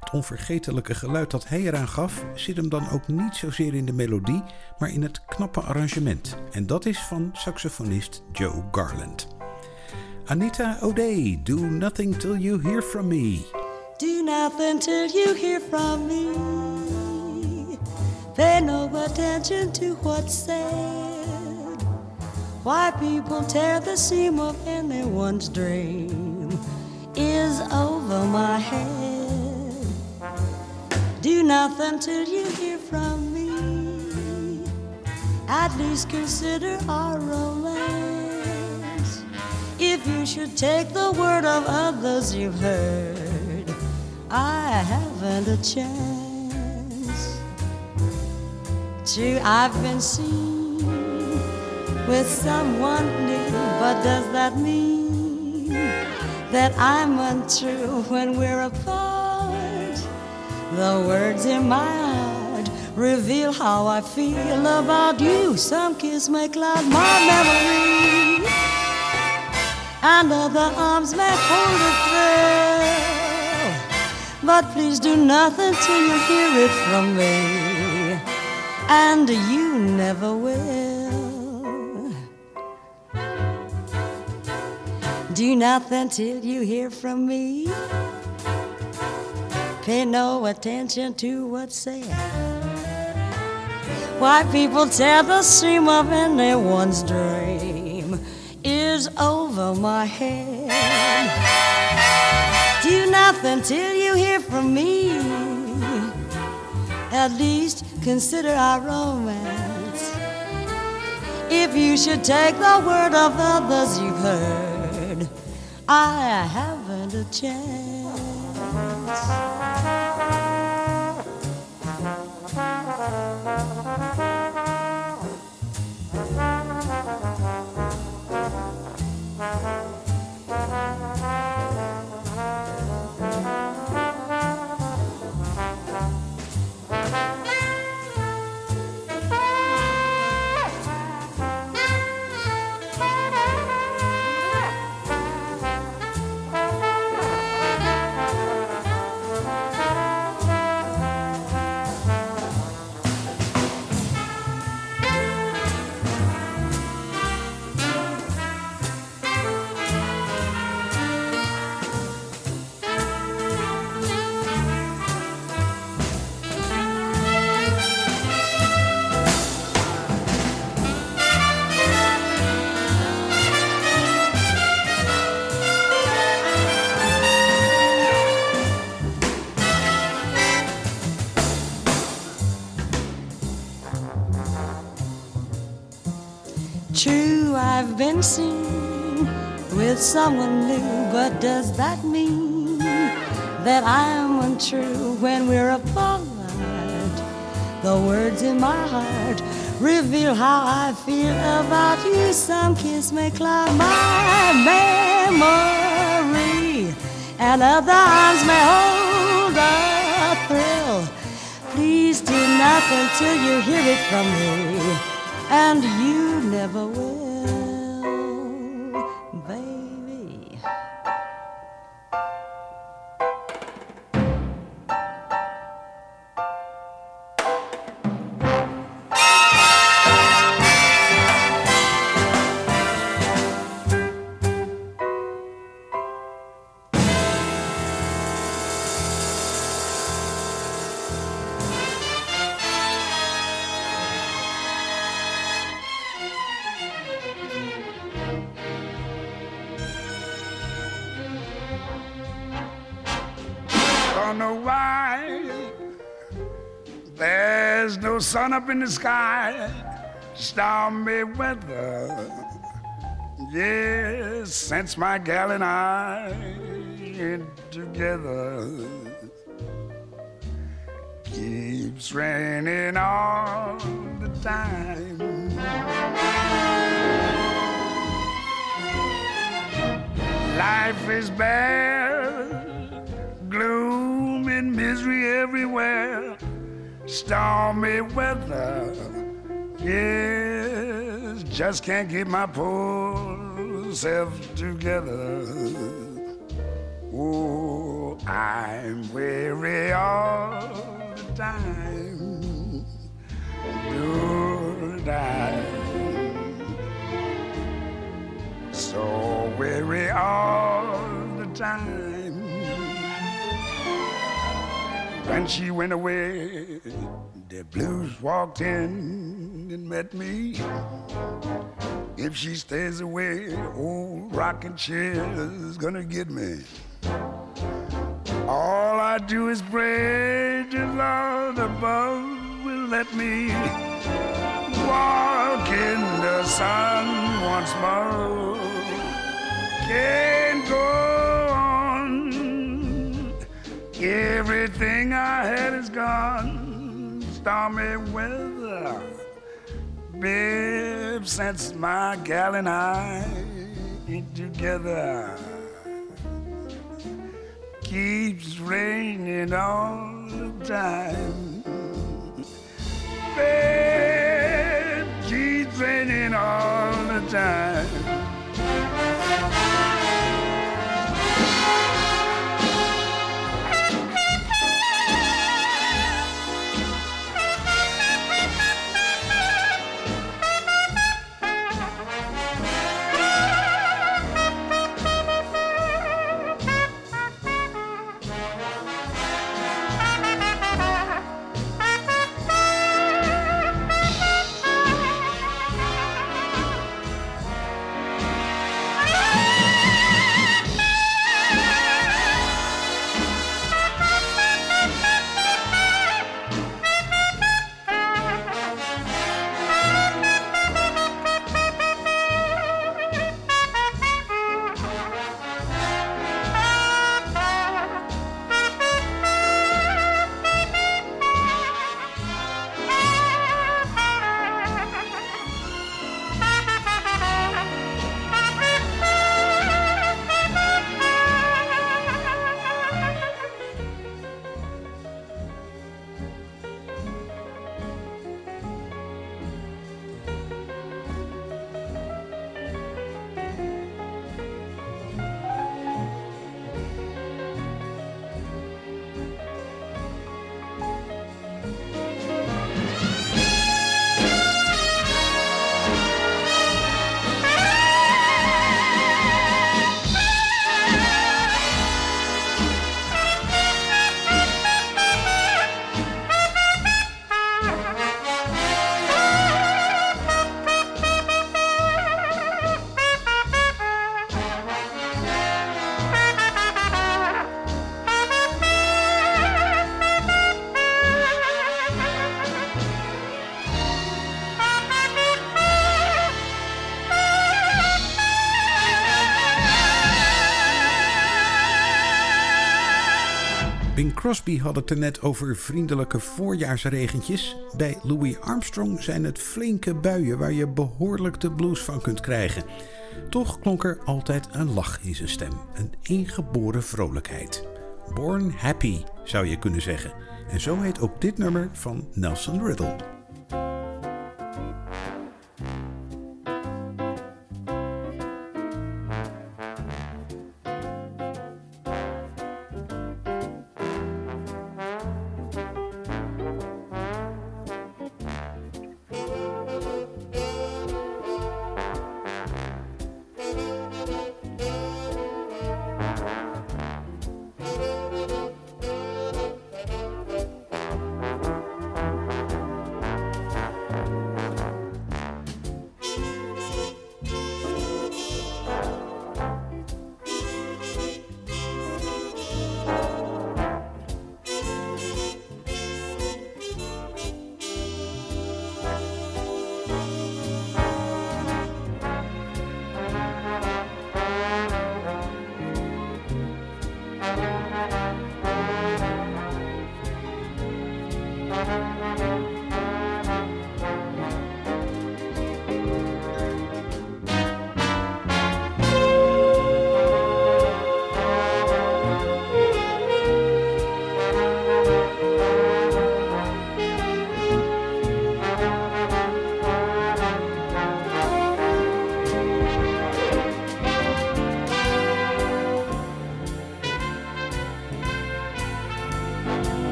Het 0.00 0.10
onvergetelijke 0.12 0.94
geluid 0.94 1.30
dat 1.30 1.48
hij 1.48 1.60
eraan 1.60 1.88
gaf, 1.88 2.24
zit 2.34 2.56
hem 2.56 2.68
dan 2.68 2.90
ook 2.90 3.08
niet 3.08 3.34
zozeer 3.34 3.74
in 3.74 3.86
de 3.86 3.92
melodie, 3.92 4.42
maar 4.78 4.90
in 4.90 5.02
het 5.02 5.24
knappe 5.24 5.60
arrangement. 5.60 6.36
En 6.52 6.66
dat 6.66 6.86
is 6.86 6.98
van 6.98 7.30
saxofonist 7.32 8.22
Joe 8.32 8.64
Garland. 8.70 9.28
Anita 10.24 10.78
O'Day, 10.80 11.40
Do 11.44 11.56
Nothing 11.56 12.16
Till 12.16 12.36
You 12.36 12.62
Hear 12.62 12.82
From 12.82 13.08
Me. 13.08 13.50
Do 13.96 14.22
nothing 14.24 14.80
till 14.80 15.06
you 15.06 15.36
hear 15.36 15.60
from 15.60 16.06
me. 16.06 16.32
Pay 18.34 18.60
no 18.60 18.90
attention 18.94 19.72
to 19.72 19.96
what's 20.02 20.44
said. 20.44 20.99
Why 22.62 22.90
people 23.00 23.42
tear 23.44 23.80
the 23.80 23.96
seam 23.96 24.38
of 24.38 24.54
anyone's 24.66 25.48
dream 25.48 26.50
is 27.16 27.58
over 27.72 28.22
my 28.26 28.58
head. 28.58 29.86
Do 31.22 31.42
nothing 31.42 31.98
till 32.00 32.28
you 32.28 32.44
hear 32.50 32.76
from 32.76 33.32
me. 33.32 34.62
At 35.48 35.74
least 35.78 36.10
consider 36.10 36.78
our 36.86 37.18
romance. 37.18 39.22
If 39.78 40.06
you 40.06 40.26
should 40.26 40.54
take 40.54 40.90
the 40.90 41.12
word 41.12 41.46
of 41.46 41.64
others 41.66 42.34
you've 42.34 42.60
heard, 42.60 43.74
I 44.30 44.84
haven't 44.84 45.48
a 45.48 45.56
chance. 45.62 47.40
True, 49.06 49.40
I've 49.42 49.72
been 49.82 50.02
seen 50.02 50.49
with 52.08 52.28
someone 52.28 53.06
new, 53.26 53.50
but 53.80 54.02
does 54.02 54.26
that 54.32 54.56
mean 54.56 55.68
that 56.50 56.72
I'm 56.76 57.18
untrue 57.18 58.02
when 58.08 58.36
we're 58.36 58.62
apart? 58.62 59.96
The 60.74 61.04
words 61.06 61.46
in 61.46 61.68
my 61.68 61.84
heart 61.84 62.68
reveal 62.96 63.52
how 63.52 63.86
I 63.86 64.00
feel 64.00 64.66
about 64.66 65.20
you. 65.20 65.56
Some 65.56 65.94
kiss 65.96 66.28
may 66.28 66.48
cloud 66.48 66.84
my 66.86 67.20
memory, 67.30 68.46
and 70.02 70.32
other 70.32 70.72
arms 70.76 71.14
may 71.14 71.34
hold 71.48 71.80
a 71.90 71.92
thrill. 72.04 72.50
But 74.42 74.64
please 74.72 74.98
do 75.00 75.16
nothing 75.16 75.74
till 75.74 76.00
you 76.08 76.18
hear 76.28 76.50
it 76.64 76.72
from 76.86 77.16
me, 77.16 78.18
and 78.88 79.28
you 79.28 79.78
never 79.78 80.34
will. 80.34 80.89
Do 85.40 85.56
nothing 85.56 86.10
till 86.10 86.44
you 86.44 86.60
hear 86.60 86.90
from 86.90 87.26
me. 87.26 87.66
Pay 89.84 90.04
no 90.04 90.44
attention 90.44 91.14
to 91.14 91.46
what's 91.46 91.76
said. 91.76 92.04
Why 94.18 94.44
people 94.52 94.86
tear 94.86 95.22
the 95.22 95.42
seam 95.42 95.88
of 95.88 96.12
anyone's 96.12 97.02
dream 97.02 98.20
is 98.62 99.08
over 99.18 99.74
my 99.74 100.04
head. 100.04 100.68
Do 102.82 103.10
nothing 103.10 103.62
till 103.62 103.94
you 103.94 104.16
hear 104.16 104.40
from 104.40 104.74
me. 104.74 105.08
At 107.12 107.28
least 107.38 107.86
consider 108.02 108.52
our 108.52 108.82
romance. 108.82 110.14
If 111.48 111.74
you 111.74 111.96
should 111.96 112.24
take 112.24 112.56
the 112.56 112.82
word 112.86 113.14
of 113.14 113.32
others 113.38 113.98
you've 113.98 114.18
heard, 114.18 114.69
I 115.92 116.46
haven't 116.46 117.14
a 117.14 117.24
chance. 117.32 118.10
Seen 188.22 189.24
with 189.74 189.98
someone 189.98 190.66
new, 190.68 191.10
but 191.10 191.40
does 191.40 191.74
that 191.78 192.04
mean 192.04 192.76
that 192.78 193.82
I'm 193.84 194.40
untrue 194.40 195.14
when 195.20 195.48
we're 195.48 195.70
apart? 195.70 196.20
The 197.82 197.96
words 197.96 198.42
in 198.42 198.60
my 198.60 198.86
heart 198.88 199.42
reveal 199.80 200.34
how 200.34 200.64
I 200.66 200.92
feel 201.06 201.30
about 201.30 202.04
you. 202.04 202.34
Some 202.34 202.76
kiss 202.76 203.10
may 203.10 203.30
cloud 203.30 203.74
my 203.78 204.52
memory, 205.30 206.94
and 207.38 207.62
other 207.62 207.90
arms 207.90 208.44
may 208.44 208.62
hold 208.72 209.56
a 209.56 210.36
thrill. 210.46 211.08
Please 211.70 212.20
do 212.20 212.38
nothing 212.58 213.08
till 213.16 213.34
you 213.34 213.62
hear 213.62 213.82
it 213.94 213.98
from 214.10 214.26
me 214.26 215.20
and 215.50 215.82
you 215.82 216.40
never 216.48 216.86
will, 216.86 217.29
sun 258.40 258.54
up 258.54 258.70
in 258.70 258.78
the 258.78 258.88
sky, 258.88 259.70
stormy 260.34 261.24
weather. 261.24 262.08
Yes, 263.52 264.54
since 264.54 264.96
my 264.96 265.18
gal 265.18 265.50
and 265.50 265.62
I 265.62 266.34
together, 267.70 268.66
keeps 271.22 272.14
raining 272.14 272.96
all 272.96 273.76
the 274.20 274.30
time. 274.42 275.18
Life 280.56 281.08
is 281.10 281.28
bad, 281.28 283.06
gloom 283.50 284.48
and 284.48 284.74
misery 284.74 285.28
everywhere, 285.28 286.19
stormy 287.10 288.00
weather. 288.00 288.94
Yes, 289.82 291.42
just 291.42 291.82
can't 291.82 292.08
get 292.08 292.28
my 292.28 292.46
poor 292.46 293.92
self 293.92 294.54
together. 294.54 295.44
Oh, 297.12 298.16
I'm 298.26 299.12
weary 299.12 299.92
all 299.92 301.12
the 301.16 301.22
time. 301.34 302.84
Good 303.88 305.04
time. 305.04 305.64
So 308.72 309.52
weary 309.58 310.10
all 310.10 310.96
the 311.36 311.46
time. 311.54 312.09
When 315.26 315.46
she 315.46 315.70
went 315.70 315.92
away, 315.92 316.80
the 317.48 317.64
blues 317.70 318.20
walked 318.20 318.60
in 318.60 319.68
and 319.72 319.88
met 319.88 320.12
me. 320.14 320.56
If 322.16 322.36
she 322.36 322.54
stays 322.54 323.00
away, 323.00 323.54
old 323.74 324.34
rocking 324.34 324.76
chair's 324.76 325.76
gonna 325.76 326.04
get 326.04 326.30
me. 326.30 326.64
All 328.46 328.98
I 328.98 329.18
do 329.18 329.48
is 329.48 329.62
pray 329.62 330.64
the 330.70 330.86
Lord 330.86 331.58
above 331.58 332.64
will 332.64 332.86
let 332.88 333.12
me 333.14 333.48
walk 334.86 335.68
in 335.68 336.00
the 336.20 336.44
sun 336.44 337.06
once 337.44 337.72
more. 337.80 338.58
Can't 339.86 340.68
go 340.68 341.09
Everything 344.72 345.12
I 345.12 345.46
had 345.46 345.74
is 345.74 345.88
gone. 345.88 347.24
Stormy 347.32 347.96
weather. 348.12 349.02
Babe, 350.20 351.26
since 351.26 351.74
my 351.74 352.16
gal 352.22 352.54
and 352.54 352.68
I 352.68 353.26
ain't 354.08 354.32
together 354.36 355.36
keeps 357.82 358.60
raining 358.60 359.52
all 359.52 360.24
the 360.28 360.52
time. 360.64 361.64
Babe, 363.34 365.08
keeps 365.24 365.76
raining 365.78 366.32
all 366.32 366.92
the 367.06 367.20
time. 367.28 367.99
Crosby 494.20 494.58
had 494.58 494.76
het 494.76 494.90
er 494.90 494.98
net 494.98 495.22
over 495.22 495.56
vriendelijke 495.56 496.20
voorjaarsregentjes. 496.20 497.56
Bij 497.76 497.98
Louis 498.02 498.40
Armstrong 498.40 499.02
zijn 499.02 499.24
het 499.24 499.38
flinke 499.38 499.94
buien 499.94 500.38
waar 500.38 500.52
je 500.52 500.68
behoorlijk 500.68 501.40
de 501.40 501.52
blues 501.52 501.80
van 501.80 502.00
kunt 502.00 502.20
krijgen. 502.20 502.64
Toch 503.30 503.58
klonk 503.60 503.84
er 503.84 503.98
altijd 504.04 504.48
een 504.52 504.72
lach 504.72 505.00
in 505.02 505.14
zijn 505.14 505.28
stem, 505.28 505.52
een 505.74 505.92
ingeboren 506.02 506.82
vrolijkheid. 506.82 507.66
Born 508.14 508.50
Happy 508.50 509.02
zou 509.24 509.46
je 509.46 509.58
kunnen 509.58 509.82
zeggen. 509.82 510.12
En 510.50 510.60
zo 510.60 510.80
heet 510.80 511.00
ook 511.00 511.20
dit 511.20 511.38
nummer 511.38 511.68
van 511.72 512.08
Nelson 512.12 512.66
Riddle. 512.66 513.19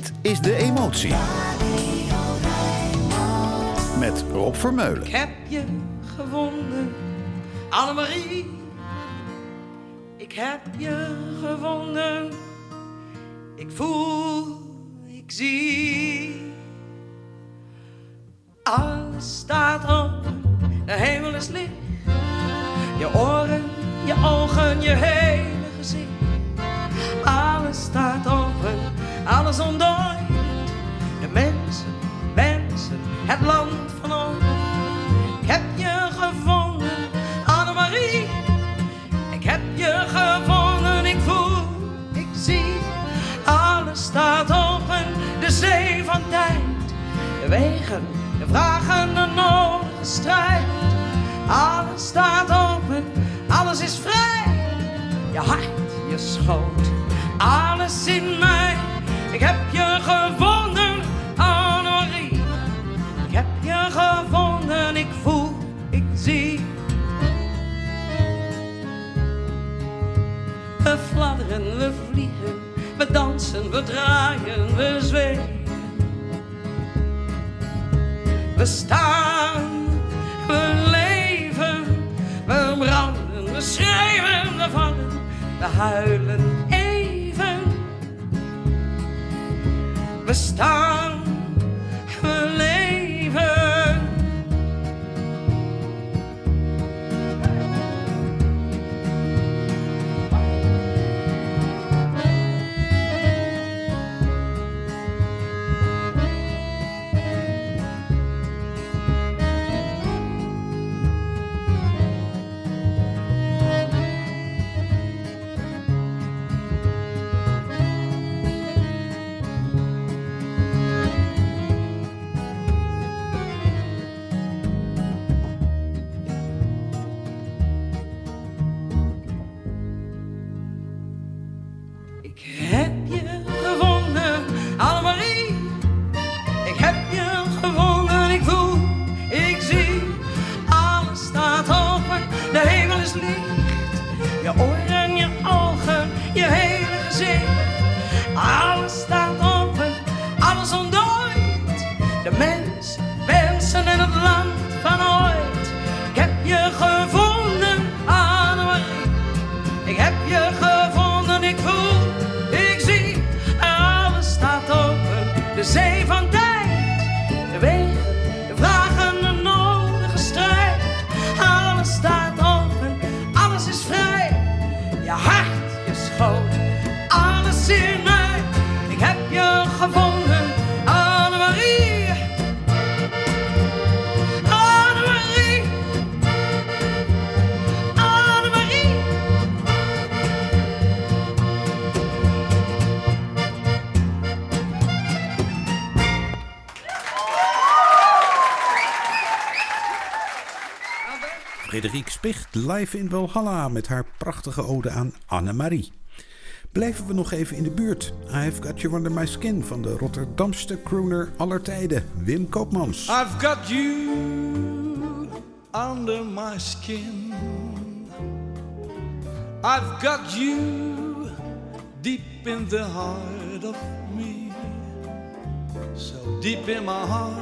Dit 0.00 0.12
is 0.22 0.40
De 0.40 0.56
Emotie. 0.56 1.14
Met 3.98 4.24
Rob 4.32 4.54
Vermeulen. 4.54 5.02
Ik 5.04 5.12
heb 5.12 5.28
je 5.48 5.64
gevonden, 6.16 6.94
Annemarie. 7.70 8.50
Ik 10.16 10.32
heb 10.32 10.60
je 10.78 11.16
gevonden. 11.44 12.30
Ik 13.56 13.70
voel, 13.74 14.58
ik 15.06 15.30
zie. 15.30 16.40
Alles 18.62 19.38
staat 19.38 19.82
open, 19.82 20.42
de 20.86 20.92
hemel 20.92 21.34
is 21.34 21.48
licht. 21.48 21.70
Je 22.98 23.14
oren, 23.14 23.62
je 24.04 24.14
ogen, 24.24 24.80
je 24.80 24.90
hele 24.90 25.68
gezicht. 25.76 26.08
Alles 27.24 27.82
staat 27.82 28.26
open, 28.26 28.78
alles 29.24 29.60
ontdooid. 29.60 29.89
Wegen, 47.50 48.06
de 48.38 48.46
vragen, 48.46 49.14
de 49.14 49.26
nodige 49.34 50.04
strijd. 50.04 50.64
Alles 51.48 52.06
staat 52.06 52.50
open, 52.50 53.04
alles 53.48 53.80
is 53.80 53.98
vrij. 53.98 54.54
Je 55.32 55.38
hart, 55.38 55.90
je 56.10 56.18
schoot, 56.18 56.90
alles 57.38 58.06
in 58.06 58.38
mij. 58.38 58.76
Ik 59.32 59.40
heb 59.40 59.56
je 59.72 59.98
gevonden, 60.00 61.00
Annemarie. 61.36 62.42
Ik 63.28 63.34
heb 63.34 63.46
je 63.60 63.86
gevonden, 63.90 64.96
ik 64.96 65.08
voel, 65.22 65.56
ik 65.90 66.04
zie. 66.14 66.60
We 70.78 70.98
fladderen, 71.12 71.78
we 71.78 71.92
vliegen, 72.10 72.54
we 72.98 73.06
dansen, 73.12 73.70
we 73.70 73.82
draaien, 73.82 74.76
we 74.76 74.98
zweven. 75.00 75.59
We 78.60 78.66
staan, 78.66 79.88
we 80.46 80.58
leven, 80.90 81.84
we 82.46 82.76
branden, 82.78 83.44
we 83.54 83.60
schreeuwen, 83.60 84.56
we 84.56 84.70
vallen, 84.70 85.20
we 85.58 85.66
huilen 85.78 86.66
even. 86.68 87.60
We 90.26 90.34
staan, 90.34 91.19
live 202.72 202.98
in 202.98 203.08
Walhalla 203.08 203.68
met 203.68 203.88
haar 203.88 204.04
prachtige 204.18 204.66
ode 204.66 204.90
aan 204.90 205.12
Annemarie. 205.26 205.92
Blijven 206.72 207.06
we 207.06 207.12
nog 207.12 207.32
even 207.32 207.56
in 207.56 207.62
de 207.62 207.70
buurt. 207.70 208.12
I've 208.26 208.62
Got 208.62 208.80
You 208.80 208.94
Under 208.94 209.12
My 209.12 209.26
Skin 209.26 209.64
van 209.64 209.82
de 209.82 209.96
Rotterdamste 209.96 210.82
crooner 210.82 211.32
aller 211.36 211.62
tijden, 211.62 212.04
Wim 212.24 212.48
Koopmans. 212.48 213.08
I've 213.08 213.46
got 213.46 213.68
you 213.68 214.08
under 215.72 216.24
my 216.24 216.58
skin. 216.58 217.32
I've 219.62 220.00
got 220.00 220.34
you 220.38 220.58
deep 222.00 222.46
in 222.46 222.68
the 222.68 222.82
heart 222.82 223.64
of 223.64 223.76
me. 224.14 224.50
So 225.94 226.38
deep 226.40 226.68
in 226.68 226.84
my 226.84 227.06
heart, 227.06 227.36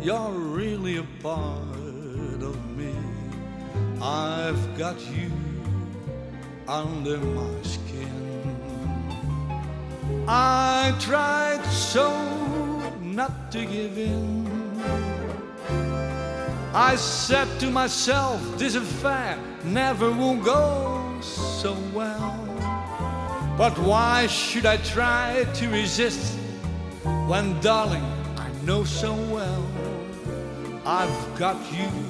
you're 0.00 0.54
really 0.54 0.98
a 0.98 1.04
part 1.22 2.42
of 2.42 2.56
me. 2.76 3.09
I've 4.02 4.78
got 4.78 4.98
you 5.10 5.30
under 6.66 7.18
my 7.18 7.62
skin. 7.62 8.56
I 10.26 10.94
tried 10.98 11.62
so 11.66 12.10
not 13.02 13.52
to 13.52 13.66
give 13.66 13.98
in. 13.98 14.48
I 16.72 16.96
said 16.96 17.48
to 17.60 17.70
myself, 17.70 18.40
this 18.56 18.74
affair 18.74 19.36
never 19.64 20.10
will 20.10 20.36
go 20.36 21.18
so 21.20 21.76
well. 21.92 22.38
But 23.58 23.78
why 23.78 24.28
should 24.28 24.64
I 24.64 24.78
try 24.78 25.44
to 25.52 25.68
resist 25.68 26.38
when, 27.26 27.60
darling, 27.60 28.04
I 28.38 28.48
know 28.64 28.84
so 28.84 29.12
well 29.14 29.66
I've 30.86 31.38
got 31.38 31.56
you 31.70 32.09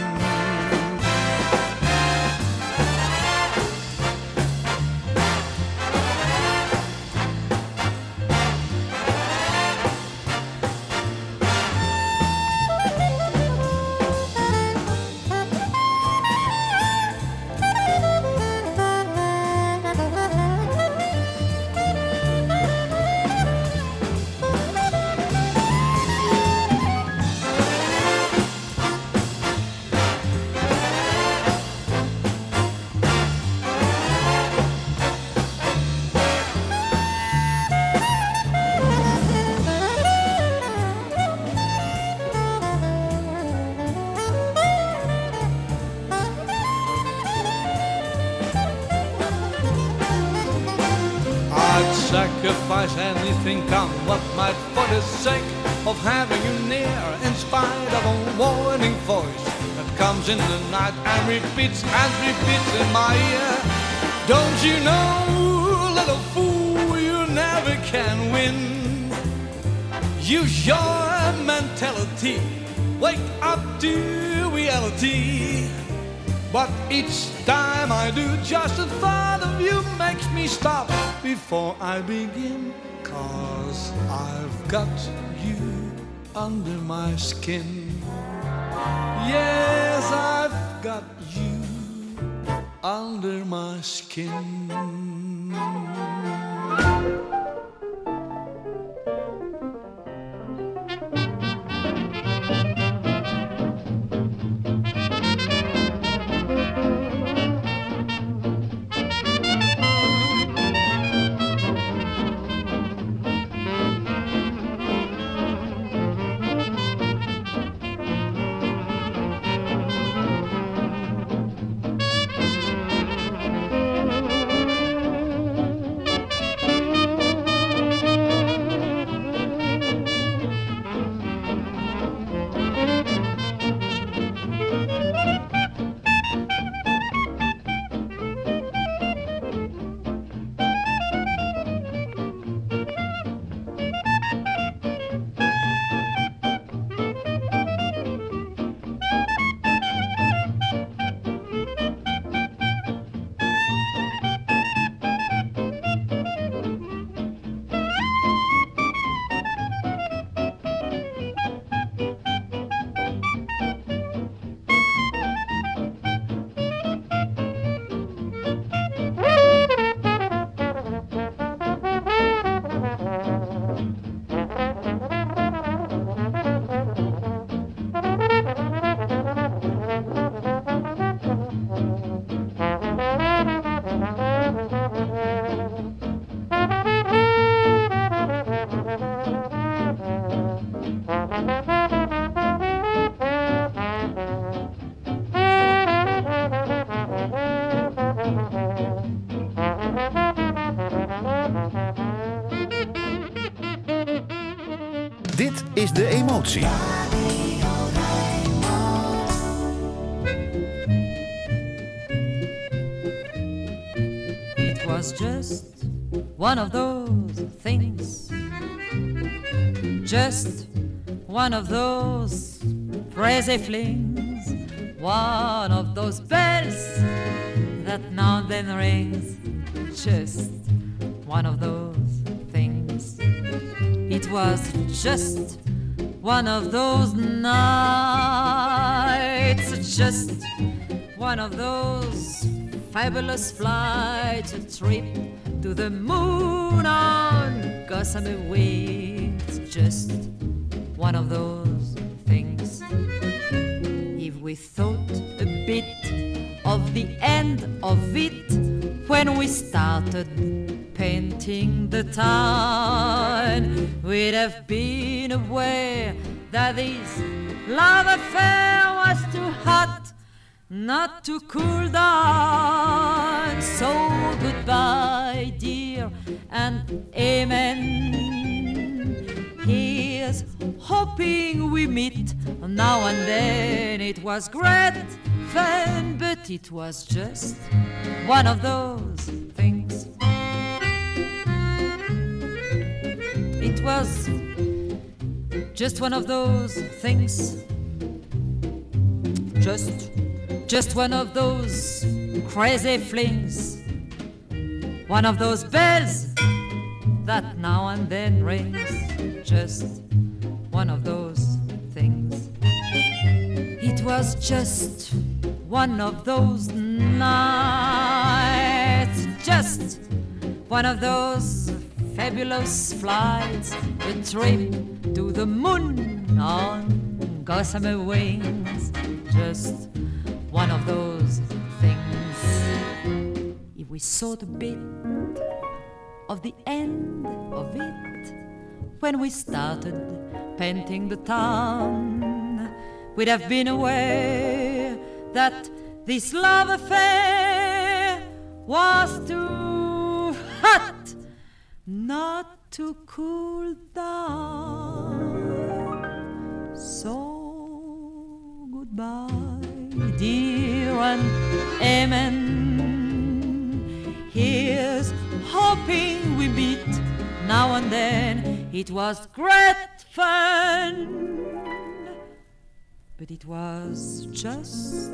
In 60.31 60.37
the 60.37 60.59
night 60.71 60.93
and 61.11 61.27
repeats 61.27 61.83
and 61.83 62.11
repeats 62.25 62.71
in 62.79 62.87
my 62.93 63.13
ear. 63.31 63.53
Don't 64.27 64.59
you 64.63 64.77
know, 64.79 65.91
little 65.93 66.21
fool, 66.31 66.97
you 66.97 67.19
never 67.33 67.75
can 67.83 68.31
win. 68.31 68.55
Use 70.21 70.65
your 70.65 71.33
mentality, 71.43 72.39
wake 73.01 73.27
up 73.41 73.61
to 73.81 73.93
reality. 74.53 75.67
But 76.53 76.69
each 76.89 77.17
time 77.45 77.91
I 77.91 78.11
do, 78.11 78.27
just 78.37 78.77
the 78.77 78.87
thought 79.01 79.41
of 79.43 79.59
you 79.59 79.83
makes 79.99 80.29
me 80.31 80.47
stop 80.47 80.87
before 81.21 81.75
I 81.81 81.99
begin. 81.99 82.73
Cause 83.03 83.91
I've 84.09 84.67
got 84.69 84.97
you 85.43 85.91
under 86.33 86.77
my 86.95 87.17
skin. 87.17 87.80
Yes, 89.27 90.11
I've 90.11 90.81
got 90.81 91.03
you 91.33 91.61
under 92.83 93.45
my 93.45 93.81
skin. 93.81 95.51
Emotie. 206.41 206.65
It 214.57 214.85
was 214.87 215.11
just 215.13 215.85
one 216.37 216.57
of 216.57 216.71
those 216.71 217.31
things. 217.59 218.31
Just 220.03 220.67
one 221.27 221.53
of 221.53 221.67
those 221.69 222.63
crazy 223.13 223.57
flings. 223.57 224.51
One 224.99 225.71
of 225.71 225.95
those 225.95 226.19
bells 226.19 226.97
that 227.85 228.01
now 228.11 228.39
and 228.39 228.49
then 228.49 228.75
rings. 228.75 229.37
Just 230.03 230.51
one 231.25 231.45
of 231.45 231.59
those 231.59 231.95
things. 232.51 233.17
It 233.19 234.29
was 234.31 234.61
just 235.03 235.60
one 236.21 236.47
of 236.47 236.71
those 236.71 237.13
nights. 237.15 237.51
Just 239.97 240.31
one 241.17 241.39
of 241.39 241.57
those 241.57 242.45
fabulous 242.91 243.51
flights, 243.51 244.53
a 244.53 244.59
trip 244.77 245.03
to 245.61 245.73
the 245.73 245.89
moon 245.89 246.85
on 246.85 247.85
gossamer 247.87 248.37
wings. 248.49 249.59
Just 249.73 250.11
one 250.95 251.15
of 251.15 251.29
those 251.29 251.95
things. 252.27 252.83
If 253.51 254.35
we 254.35 254.53
thought 254.55 255.11
a 255.39 255.65
bit 255.65 255.85
of 256.63 256.93
the 256.93 257.07
end 257.19 257.67
of 257.81 258.15
it 258.15 258.70
when 259.11 259.37
we 259.37 259.45
started 259.45 260.25
painting 260.93 261.89
the 261.89 262.01
town, 262.01 263.61
we'd 264.01 264.33
have 264.33 264.65
been 264.67 265.33
aware 265.33 266.15
that 266.51 266.77
this 266.77 267.21
love 267.67 268.07
affair 268.07 268.85
was 269.01 269.17
too 269.33 269.51
hot 269.65 270.13
not 270.69 271.25
to 271.25 271.41
cool 271.41 271.89
down. 271.89 273.61
So 273.61 273.91
goodbye, 274.39 275.55
dear, 275.59 276.09
and 276.49 277.05
amen. 277.13 278.31
Here's 279.65 280.43
hoping 280.79 281.71
we 281.71 281.87
meet 281.87 282.33
now 282.61 283.01
and 283.07 283.19
then. 283.27 284.01
It 284.01 284.23
was 284.23 284.47
great 284.49 285.05
fun, 285.49 286.17
but 286.17 286.49
it 286.49 286.71
was 286.71 287.03
just 287.05 287.57
one 288.25 288.47
of 288.47 288.61
those 288.61 289.19
things. 289.55 290.07
It 293.61 293.83
was 293.83 294.29
just 295.73 296.01
one 296.01 296.13
of 296.13 296.27
those 296.27 296.75
things 297.01 297.63
Just, 299.61 300.09
just 300.65 300.95
one 300.95 301.13
of 301.13 301.35
those 301.35 302.03
crazy 302.47 302.97
flings. 302.97 303.77
One 305.07 305.23
of 305.23 305.37
those 305.37 305.63
bells 305.63 306.33
that 307.25 307.59
now 307.59 307.89
and 307.89 308.09
then 308.09 308.43
rings. 308.43 309.00
Just 309.43 310.01
one 310.69 310.89
of 310.89 311.03
those 311.03 311.57
things. 311.93 312.49
It 312.61 314.01
was 314.03 314.35
just 314.35 315.13
one 315.67 315.99
of 315.99 316.23
those 316.25 316.67
nights. 316.69 317.27
Just 319.43 319.99
one 320.67 320.85
of 320.85 321.01
those 321.01 321.73
fabulous 322.15 322.93
flights. 322.93 323.73
A 324.01 324.13
trip 324.23 324.71
to 325.15 325.31
the 325.31 325.45
moon 325.45 326.39
on 326.39 327.41
gossamer 327.43 327.97
wings. 327.99 328.91
Just 329.33 329.89
one 330.51 330.69
of 330.71 330.85
those 330.85 331.41
things. 331.81 332.37
If 333.75 333.89
we 333.89 333.99
saw 333.99 334.35
the 334.35 334.45
bit 334.45 334.77
of 336.29 336.41
the 336.43 336.53
end 336.65 337.25
of 337.51 337.75
it 337.75 338.40
when 339.01 339.19
we 339.19 339.29
started 339.31 339.93
painting 340.57 341.09
the 341.09 341.17
town, 341.17 342.71
we'd 343.15 343.27
have 343.27 343.49
been 343.49 343.67
aware 343.67 344.95
that 345.33 345.69
this 346.05 346.33
love 346.33 346.69
affair 346.69 348.21
was 348.67 349.27
too 349.27 350.35
hot 350.61 351.15
not 351.87 352.71
to 352.71 352.95
cool 353.07 353.73
down. 353.95 355.41
So 356.75 358.67
goodbye, 358.71 359.27
dear, 360.19 360.91
and 360.91 361.23
amen. 361.81 362.29
Here's 364.31 365.11
hoping 365.45 366.37
we 366.37 366.47
meet 366.49 367.01
now 367.47 367.73
and 367.73 367.91
then. 367.91 368.60
It 368.73 368.89
was 368.89 369.27
great 369.33 370.05
fun, 370.11 371.35
but 373.17 373.29
it 373.29 373.43
was 373.45 374.27
just 374.31 375.11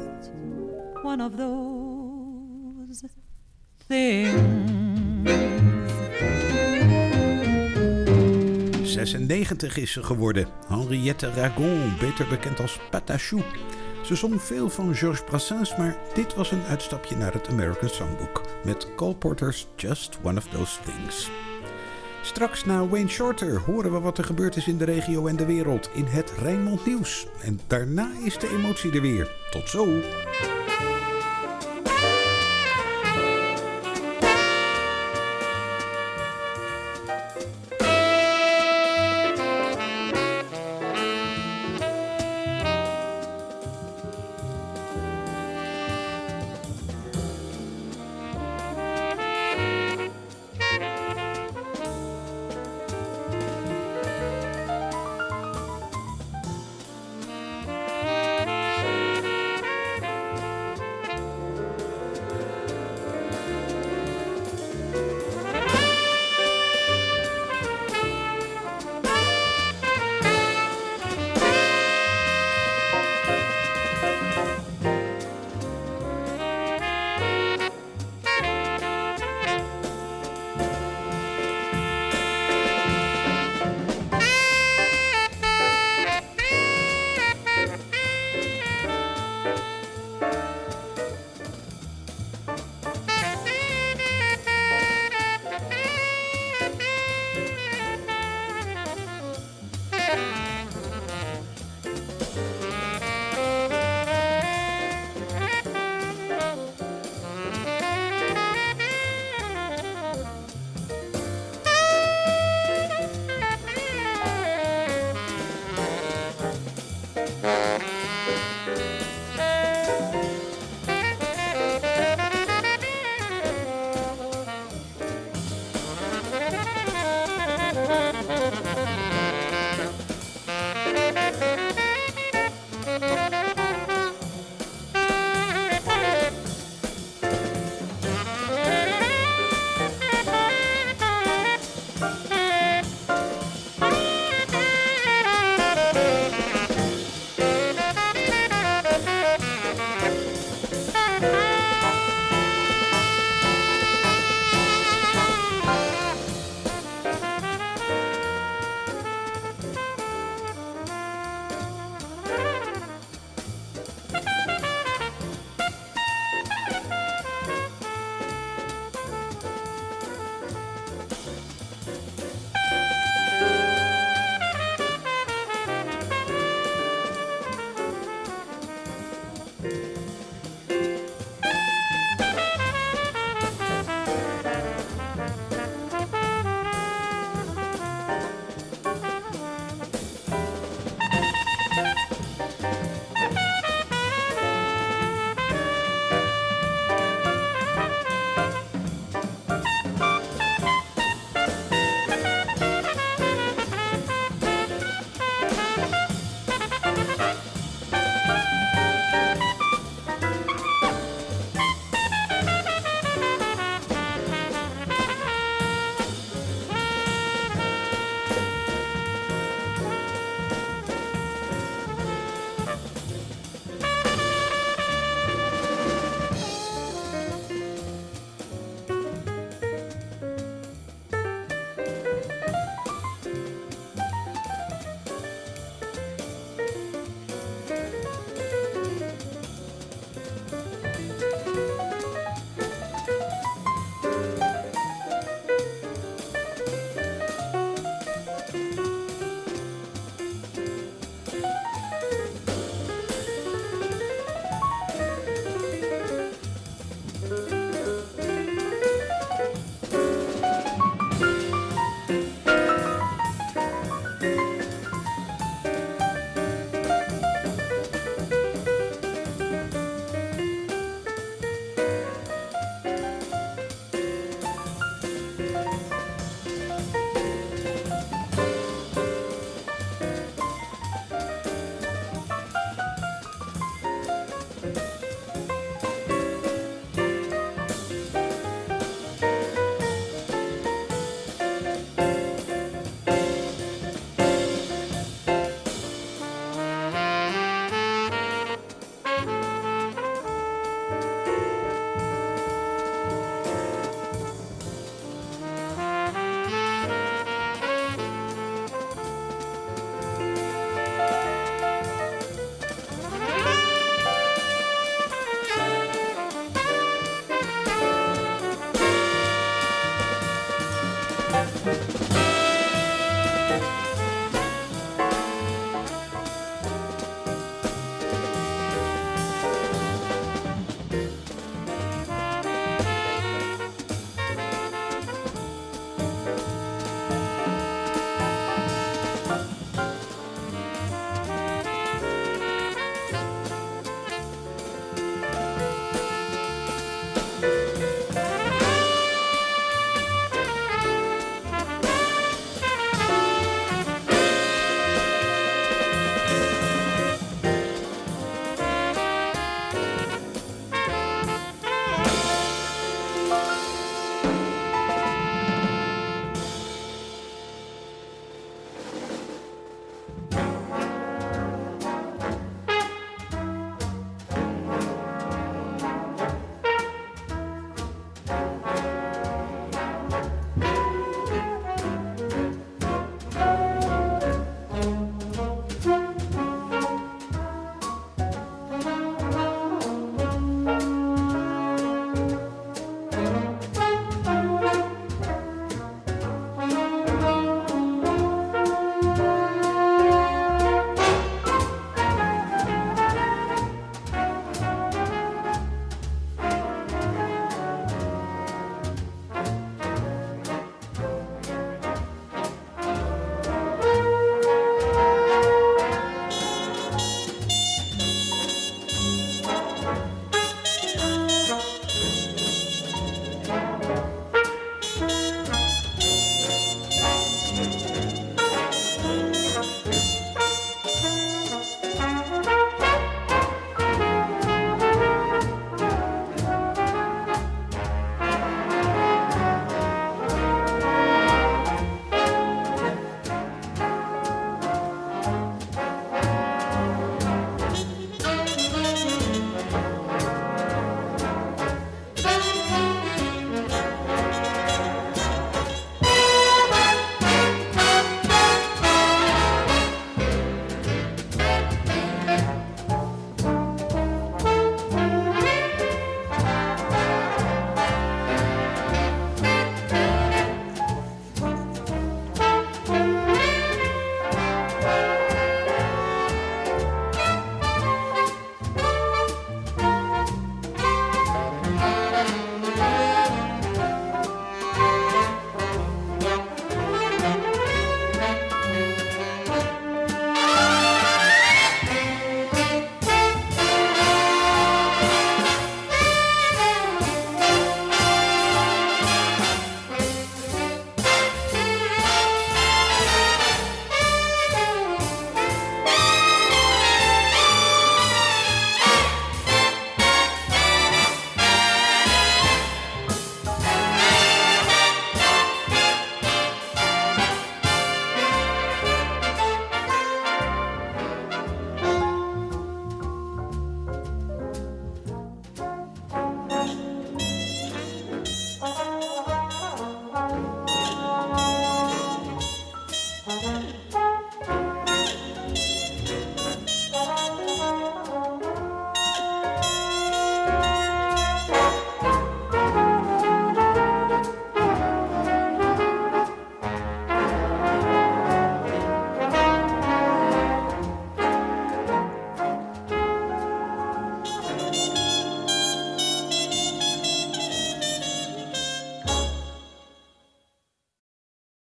one 1.01 1.21
of 1.21 1.37
those 1.37 3.03
things. 3.87 4.37
96 8.83 9.77
is 9.77 9.91
ze 9.91 10.03
geworden. 10.03 10.47
Henriette 10.67 11.31
Ragon, 11.31 11.93
beter 11.99 12.27
bekend 12.27 12.59
als 12.59 12.79
Patachou. 12.89 13.41
Ze 14.03 14.15
zong 14.15 14.41
veel 14.41 14.69
van 14.69 14.95
Georges 14.95 15.23
Brassens, 15.23 15.77
maar 15.77 15.97
dit 16.13 16.35
was 16.35 16.51
een 16.51 16.63
uitstapje 16.63 17.15
naar 17.15 17.33
het 17.33 17.47
American 17.47 17.89
Songbook. 17.89 18.41
Met 18.63 18.95
Cole 18.95 19.15
Porter's 19.15 19.67
Just 19.75 20.19
One 20.23 20.37
of 20.37 20.47
Those 20.47 20.77
Things. 20.81 21.29
Straks 22.27 22.65
na 22.65 22.87
Wayne 22.87 23.07
Shorter 23.07 23.59
horen 23.59 23.91
we 23.91 23.99
wat 23.99 24.17
er 24.17 24.23
gebeurd 24.23 24.55
is 24.55 24.67
in 24.67 24.77
de 24.77 24.85
regio 24.85 25.27
en 25.27 25.35
de 25.35 25.45
wereld 25.45 25.89
in 25.93 26.05
het 26.05 26.33
Rijnmond 26.39 26.85
Nieuws. 26.85 27.27
En 27.41 27.59
daarna 27.67 28.11
is 28.23 28.37
de 28.37 28.49
emotie 28.49 28.91
er 28.91 29.01
weer. 29.01 29.35
Tot 29.51 29.69
zo! 29.69 29.85